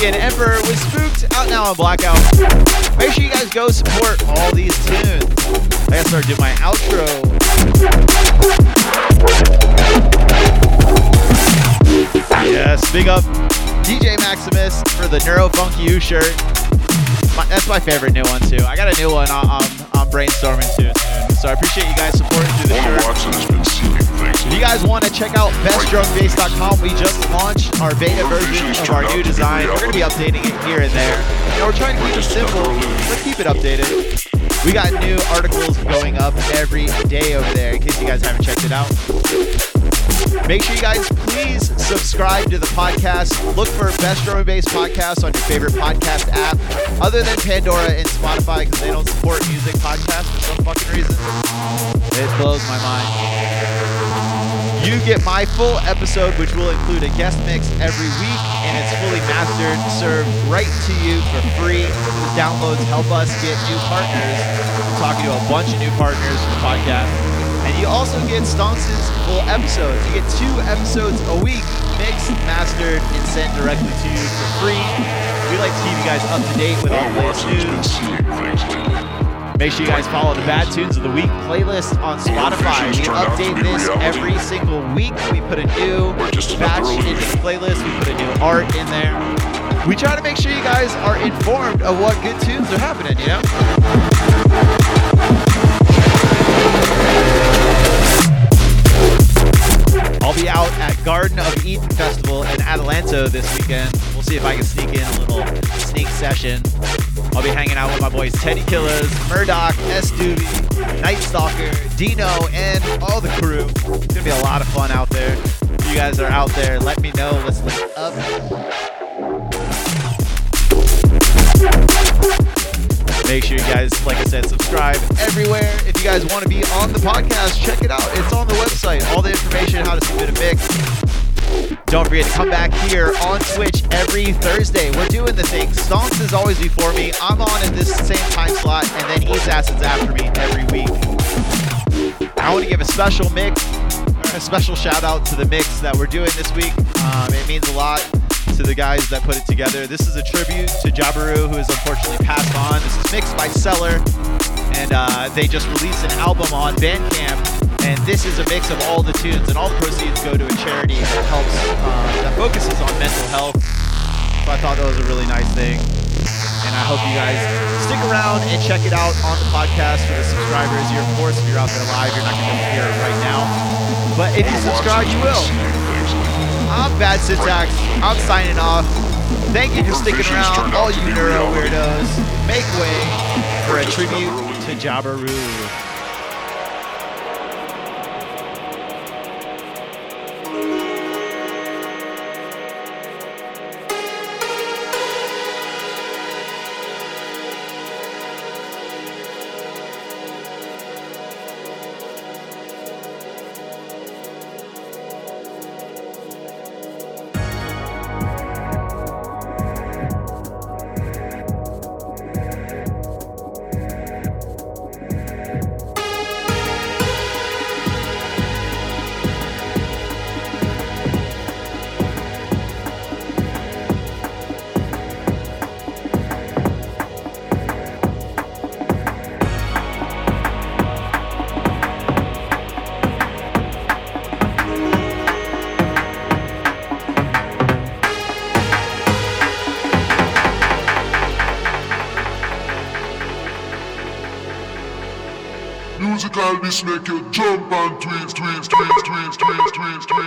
Once 0.00 0.16
Emperor 0.16 0.60
was 0.68 0.78
spooked 0.80 1.34
out 1.34 1.48
now 1.48 1.64
on 1.64 1.74
Blackout. 1.74 2.16
Make 2.98 3.10
sure 3.12 3.24
you 3.24 3.30
guys 3.30 3.50
go 3.50 3.68
support 3.68 4.22
all 4.28 4.54
these 4.54 4.72
tunes. 4.86 5.24
I 5.88 5.90
gotta 5.90 6.08
start 6.08 6.26
doing 6.26 6.38
my 6.38 6.52
outro. 6.60 7.04
Yes, 12.44 12.92
big 12.92 13.08
up 13.08 13.24
DJ 13.82 14.16
Maximus 14.18 14.82
for 14.94 15.08
the 15.08 15.20
Neuro 15.26 15.48
Funk 15.48 15.76
U 15.80 15.98
shirt. 15.98 16.32
my, 17.36 17.44
that's 17.46 17.66
my 17.66 17.80
favorite 17.80 18.12
new 18.12 18.22
one 18.22 18.40
too. 18.42 18.64
I 18.64 18.76
got 18.76 18.96
a 18.96 19.00
new 19.00 19.12
one 19.12 19.28
I'm, 19.30 19.50
I'm, 19.94 20.08
brainstorming 20.10 20.76
too. 20.76 21.07
So 21.38 21.48
I 21.48 21.52
appreciate 21.52 21.86
you 21.86 21.94
guys 21.94 22.18
supporting 22.18 22.50
through 22.58 22.74
the 22.74 22.82
shirt. 22.82 22.98
Watson 23.06 23.32
has 23.32 23.46
been 23.46 23.64
seeking 23.64 23.94
things. 24.18 24.44
If 24.44 24.52
you 24.52 24.58
guys 24.58 24.82
want 24.82 25.04
to 25.04 25.12
check 25.12 25.36
out 25.38 25.52
bestdrumbass.com, 25.62 26.82
we 26.82 26.90
just 26.98 27.14
launched 27.30 27.80
our 27.80 27.94
beta 27.94 28.26
version 28.26 28.66
of 28.74 28.90
our 28.90 29.06
new 29.14 29.22
design. 29.22 29.68
We're 29.68 29.78
going 29.78 29.92
to 29.92 29.98
be 29.98 30.02
updating 30.02 30.42
it 30.42 30.58
here 30.66 30.82
and 30.82 30.90
there. 30.90 31.18
You 31.54 31.62
know, 31.62 31.66
we're 31.66 31.78
trying 31.78 31.94
to 31.94 32.02
keep 32.02 32.18
it 32.18 32.26
simple, 32.26 32.66
but 33.06 33.22
keep 33.22 33.38
it 33.38 33.46
updated. 33.46 33.86
We 34.66 34.72
got 34.72 34.90
new 34.98 35.16
articles 35.30 35.78
going 35.86 36.18
up 36.18 36.34
every 36.58 36.86
day 37.06 37.34
over 37.34 37.54
there 37.54 37.74
in 37.74 37.82
case 37.82 38.00
you 38.00 38.08
guys 38.08 38.20
haven't 38.20 38.42
checked 38.42 38.64
it 38.64 38.72
out. 38.72 38.90
Make 40.46 40.62
sure 40.62 40.74
you 40.76 40.82
guys 40.82 41.08
please 41.32 41.68
subscribe 41.80 42.50
to 42.50 42.58
the 42.58 42.66
podcast. 42.76 43.32
Look 43.56 43.68
for 43.68 43.88
Best 43.98 44.24
Drum 44.24 44.38
and 44.38 44.46
Bass 44.46 44.64
Podcast 44.66 45.24
on 45.24 45.32
your 45.32 45.42
favorite 45.44 45.72
podcast 45.72 46.28
app, 46.32 46.56
other 47.00 47.22
than 47.22 47.36
Pandora 47.38 47.92
and 47.92 48.08
Spotify 48.08 48.64
because 48.64 48.80
they 48.80 48.88
don't 48.88 49.08
support 49.08 49.40
music 49.48 49.74
podcasts 49.80 50.28
for 50.32 50.40
some 50.40 50.64
fucking 50.64 50.88
reason. 50.92 51.16
It 52.20 52.28
blows 52.36 52.60
my 52.68 52.78
mind. 52.80 53.08
You 54.84 55.00
get 55.04 55.24
my 55.24 55.44
full 55.44 55.78
episode, 55.84 56.32
which 56.38 56.54
will 56.54 56.70
include 56.70 57.02
a 57.04 57.12
guest 57.16 57.38
mix 57.44 57.68
every 57.80 58.08
week, 58.20 58.42
and 58.64 58.72
it's 58.80 58.92
fully 59.04 59.20
mastered, 59.28 59.76
served 60.00 60.28
right 60.48 60.68
to 60.88 60.92
you 61.04 61.20
for 61.32 61.40
free. 61.60 61.84
The 61.84 62.32
downloads 62.36 62.84
help 62.88 63.06
us 63.12 63.28
get 63.40 63.56
new 63.68 63.76
partners. 63.88 64.38
I'm 64.80 64.96
talking 65.00 65.24
to 65.24 65.32
a 65.32 65.44
bunch 65.48 65.72
of 65.72 65.78
new 65.80 65.90
partners 65.96 66.40
for 66.40 66.50
the 66.52 66.62
podcast. 66.64 67.37
And 67.66 67.78
you 67.78 67.86
also 67.86 68.18
get 68.26 68.42
Stonks' 68.42 68.86
full 69.26 69.40
episodes. 69.48 69.98
You 70.08 70.20
get 70.20 70.26
two 70.36 70.54
episodes 70.68 71.20
a 71.28 71.36
week, 71.42 71.64
mixed, 71.98 72.30
mastered, 72.46 73.00
and 73.02 73.22
sent 73.28 73.50
directly 73.56 73.90
to 73.90 74.08
you 74.08 74.24
for 74.38 74.48
free. 74.62 74.84
We 75.50 75.56
like 75.58 75.72
to 75.72 75.82
keep 75.82 75.96
you 75.98 76.04
guys 76.04 76.24
up 76.30 76.42
to 76.44 76.58
date 76.58 76.76
with 76.82 76.92
all 76.92 77.08
the 77.10 77.20
latest 77.20 77.44
Watson 77.44 77.50
has 77.50 77.64
been 77.64 77.76
news. 77.76 77.90
seeing 77.90 78.16
things 78.16 78.62
lately. 78.74 79.28
Make 79.58 79.72
sure 79.72 79.82
you 79.82 79.90
guys 79.90 80.06
follow 80.06 80.34
the 80.34 80.46
Bad 80.46 80.72
Tunes 80.72 80.96
of 80.96 81.02
the 81.02 81.10
Week 81.10 81.30
playlist 81.50 81.98
on 82.00 82.20
Spotify. 82.20 82.94
We 82.94 83.02
update 83.10 83.60
this 83.60 83.88
every 83.98 84.38
single 84.38 84.80
week. 84.94 85.14
We 85.32 85.40
put 85.50 85.58
a 85.58 85.66
new 85.74 86.12
batch 86.58 86.86
into 86.86 87.26
the 87.26 87.38
playlist. 87.42 87.82
We 87.82 87.90
put 87.98 88.08
a 88.08 88.16
new 88.16 88.30
art 88.40 88.72
in 88.76 88.86
there. 88.86 89.18
We 89.88 89.96
try 89.96 90.14
to 90.14 90.22
make 90.22 90.36
sure 90.36 90.52
you 90.52 90.62
guys 90.62 90.94
are 90.96 91.16
informed 91.18 91.82
of 91.82 91.98
what 91.98 92.14
good 92.22 92.40
tunes 92.42 92.70
are 92.72 92.78
happening, 92.78 93.18
you 93.18 93.26
know? 93.26 94.37
Be 100.40 100.48
out 100.48 100.70
at 100.78 100.96
Garden 101.04 101.40
of 101.40 101.66
Eden 101.66 101.88
Festival 101.90 102.44
in 102.44 102.60
Atalanto 102.60 103.28
this 103.28 103.58
weekend. 103.58 103.92
We'll 104.14 104.22
see 104.22 104.36
if 104.36 104.44
I 104.44 104.54
can 104.54 104.62
sneak 104.62 104.90
in 104.90 105.02
a 105.02 105.20
little 105.20 105.44
sneak 105.78 106.06
session. 106.06 106.62
I'll 107.34 107.42
be 107.42 107.48
hanging 107.48 107.76
out 107.76 107.90
with 107.90 108.00
my 108.00 108.08
boys 108.08 108.32
Teddy 108.34 108.60
Killerz, 108.60 109.10
Murdock, 109.28 109.76
S 109.88 110.12
Doobie, 110.12 111.02
Night 111.02 111.18
Stalker, 111.18 111.72
Dino, 111.96 112.28
and 112.52 113.02
all 113.02 113.20
the 113.20 113.30
crew. 113.40 113.66
It's 113.96 114.14
gonna 114.14 114.22
be 114.22 114.30
a 114.30 114.42
lot 114.42 114.60
of 114.60 114.68
fun 114.68 114.92
out 114.92 115.08
there. 115.10 115.32
If 115.32 115.88
you 115.88 115.96
guys 115.96 116.20
are 116.20 116.30
out 116.30 116.50
there, 116.50 116.78
let 116.78 117.00
me 117.00 117.10
know. 117.16 117.32
Let's 117.44 117.60
link 117.62 117.90
up. 117.96 118.67
Make 123.28 123.44
sure 123.44 123.58
you 123.58 123.64
guys, 123.64 123.92
like 124.06 124.16
I 124.16 124.24
said, 124.24 124.48
subscribe 124.48 124.96
everywhere. 125.18 125.70
If 125.86 125.98
you 125.98 126.04
guys 126.04 126.24
want 126.24 126.44
to 126.44 126.48
be 126.48 126.64
on 126.80 126.94
the 126.94 126.98
podcast, 126.98 127.62
check 127.62 127.82
it 127.82 127.90
out. 127.90 128.00
It's 128.16 128.32
on 128.32 128.48
the 128.48 128.54
website. 128.54 129.04
All 129.14 129.20
the 129.20 129.28
information, 129.28 129.84
how 129.84 129.96
to 129.96 130.04
submit 130.06 130.30
a 130.30 130.32
mix. 130.40 130.66
Don't 131.84 132.08
forget 132.08 132.24
to 132.24 132.32
come 132.32 132.48
back 132.48 132.72
here 132.88 133.12
on 133.26 133.38
Twitch 133.40 133.84
every 133.90 134.32
Thursday. 134.32 134.90
We're 134.96 135.08
doing 135.08 135.34
the 135.34 135.42
thing. 135.42 135.68
Stonks 135.68 136.18
is 136.22 136.32
always 136.32 136.58
before 136.58 136.90
me. 136.94 137.12
I'm 137.20 137.42
on 137.42 137.62
at 137.62 137.74
this 137.74 137.94
same 137.94 138.30
time 138.30 138.48
slot, 138.48 138.90
and 138.92 139.10
then 139.10 139.30
East 139.30 139.46
Acid's 139.46 139.82
after 139.82 140.10
me 140.14 140.30
every 140.36 140.64
week. 140.72 140.88
I 142.38 142.50
want 142.50 142.64
to 142.64 142.70
give 142.70 142.80
a 142.80 142.86
special 142.86 143.28
mix, 143.30 143.62
a 144.32 144.40
special 144.40 144.74
shout 144.74 145.04
out 145.04 145.26
to 145.26 145.36
the 145.36 145.44
mix 145.44 145.80
that 145.80 145.94
we're 145.94 146.06
doing 146.06 146.30
this 146.34 146.50
week. 146.56 146.72
Um, 147.04 147.28
it 147.34 147.46
means 147.46 147.68
a 147.68 147.72
lot 147.74 148.00
to 148.58 148.66
the 148.66 148.74
guys 148.74 149.06
that 149.06 149.22
put 149.22 149.38
it 149.38 149.46
together. 149.46 149.86
This 149.86 150.10
is 150.10 150.18
a 150.18 150.22
tribute 150.34 150.66
to 150.82 150.90
Jabaru, 150.90 151.46
who 151.46 151.62
has 151.62 151.70
unfortunately 151.70 152.18
passed 152.26 152.50
on. 152.58 152.82
This 152.82 152.90
is 152.98 153.06
mixed 153.14 153.38
by 153.38 153.46
Cellar, 153.46 154.02
and 154.74 154.90
uh, 154.90 155.30
they 155.30 155.46
just 155.46 155.70
released 155.78 156.02
an 156.02 156.10
album 156.18 156.50
on 156.50 156.74
Bandcamp. 156.82 157.38
And 157.86 157.94
this 158.02 158.26
is 158.26 158.42
a 158.42 158.46
mix 158.50 158.74
of 158.74 158.82
all 158.90 159.06
the 159.06 159.14
tunes, 159.22 159.46
and 159.46 159.54
all 159.54 159.70
the 159.70 159.78
proceeds 159.78 160.18
go 160.26 160.34
to 160.34 160.42
a 160.42 160.56
charity 160.58 160.98
that 160.98 161.22
helps, 161.30 161.54
uh, 161.54 162.26
that 162.26 162.34
focuses 162.34 162.74
on 162.82 162.90
mental 162.98 163.30
health. 163.30 163.62
So 164.42 164.50
I 164.50 164.58
thought 164.58 164.74
that 164.82 164.90
was 164.90 164.98
a 164.98 165.06
really 165.06 165.30
nice 165.30 165.46
thing. 165.54 165.78
And 165.78 166.74
I 166.74 166.82
hope 166.82 166.98
you 167.06 167.14
guys 167.14 167.38
stick 167.86 168.02
around 168.10 168.42
and 168.50 168.58
check 168.66 168.82
it 168.82 168.90
out 168.90 169.14
on 169.22 169.38
the 169.38 169.48
podcast 169.54 170.02
for 170.10 170.18
the 170.18 170.26
subscribers. 170.26 170.82
You're, 170.90 171.06
of 171.06 171.14
course, 171.14 171.38
if 171.38 171.46
you're 171.46 171.62
out 171.62 171.70
there 171.70 171.86
live, 171.94 172.10
you're 172.10 172.26
not 172.26 172.34
going 172.34 172.58
to 172.58 172.70
hear 172.74 172.90
it 172.90 172.96
right 173.06 173.18
now. 173.22 173.46
But 174.18 174.34
if 174.34 174.50
you 174.50 174.58
subscribe, 174.66 175.06
you 175.06 175.22
will. 175.22 176.57
I'm 176.78 176.96
Bad 176.96 177.18
Syntax. 177.18 177.72
I'm 178.04 178.16
signing 178.18 178.56
off. 178.56 178.86
Thank 179.50 179.74
you 179.74 179.82
for 179.82 179.94
sticking 179.94 180.24
around, 180.32 180.74
all 180.74 180.92
you 180.92 181.02
neuro 181.12 181.50
weirdos. 181.50 182.06
Make 182.46 182.62
way 182.78 182.94
for 183.66 183.78
a 183.78 183.84
tribute 183.84 184.30
to. 184.62 185.18
Musical 185.18 185.97
This 246.68 246.84
make 246.84 247.08
you 247.08 247.22
jump 247.30 247.72
and 247.72 247.98
twist, 247.98 248.36
twist, 248.36 248.70
twist, 248.70 249.00
twist, 249.06 249.40
twist, 249.40 249.74
twist, 249.74 250.08
twist. 250.08 250.17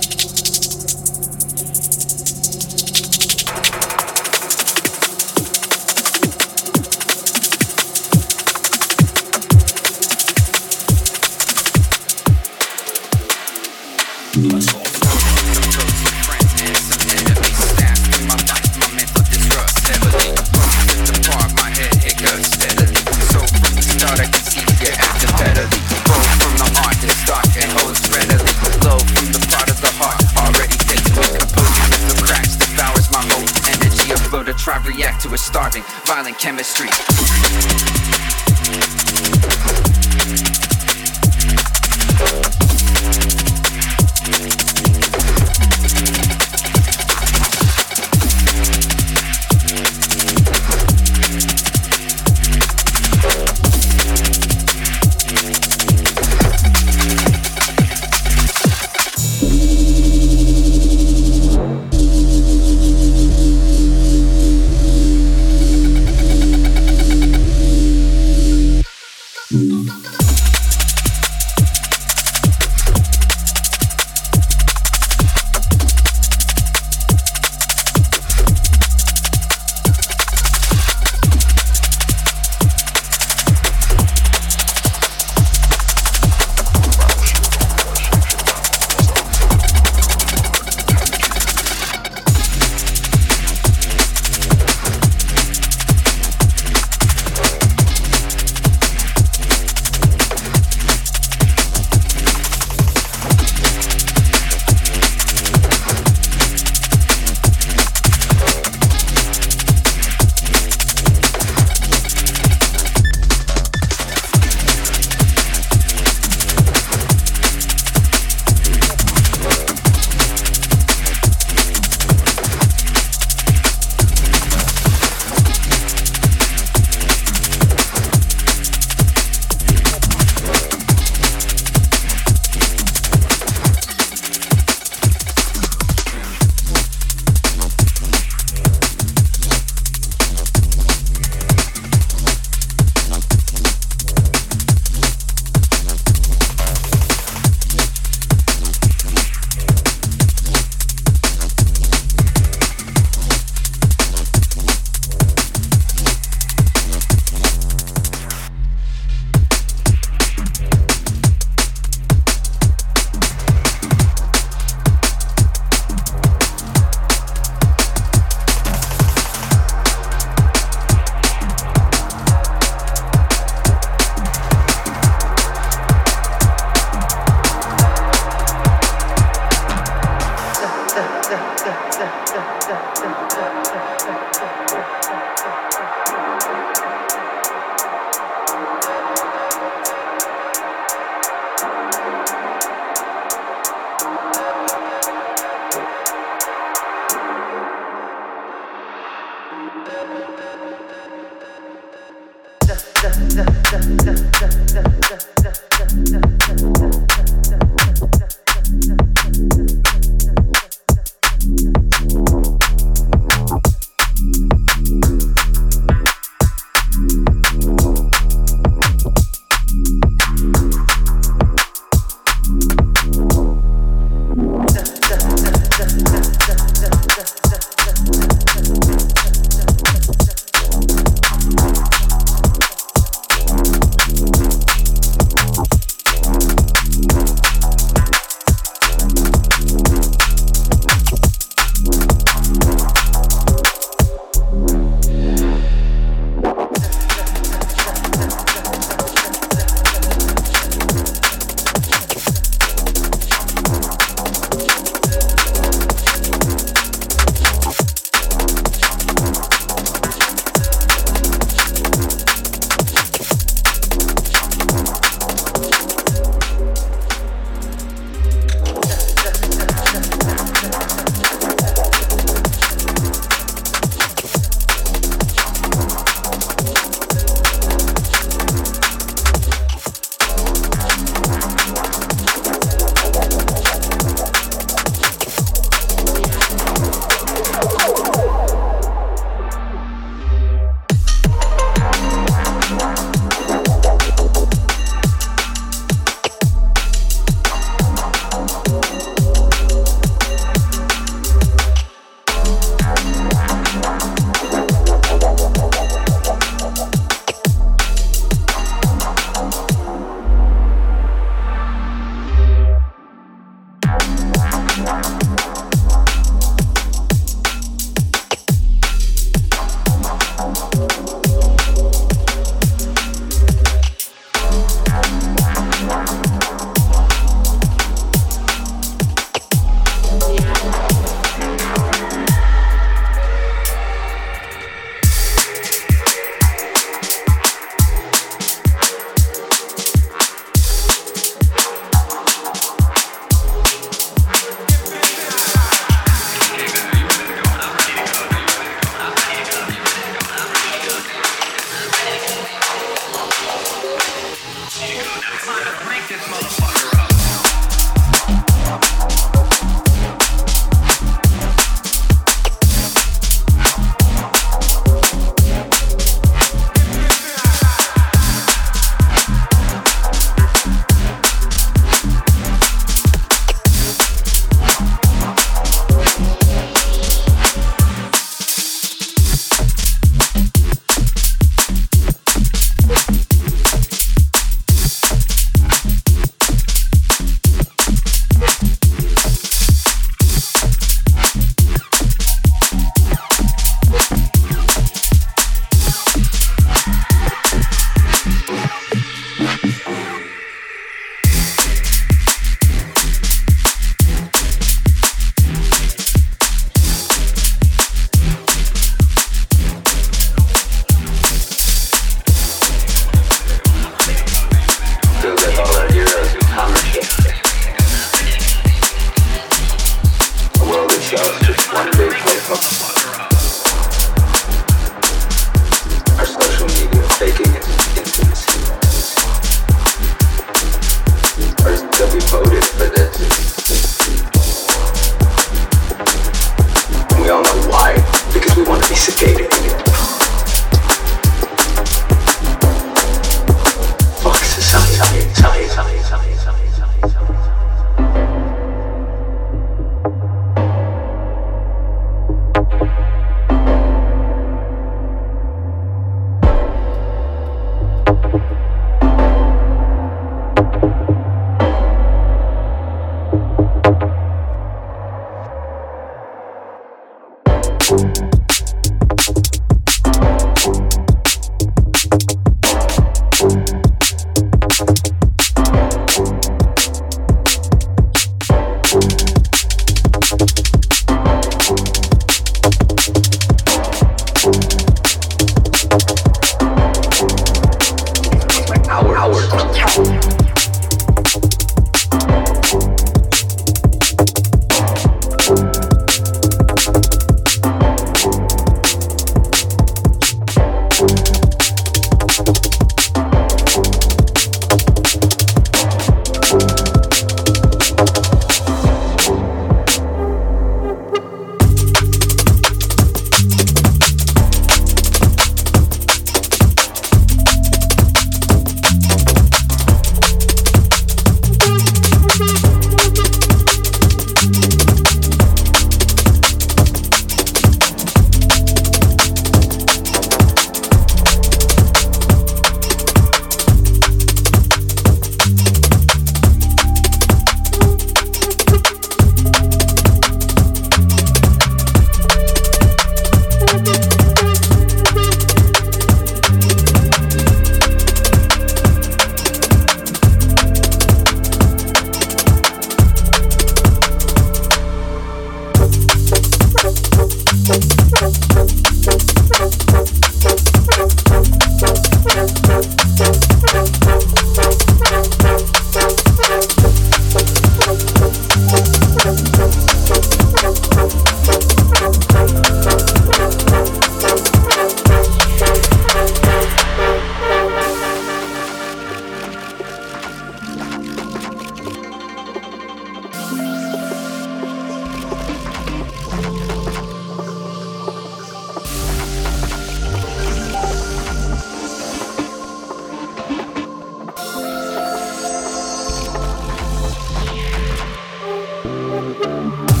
Música 599.01 600.00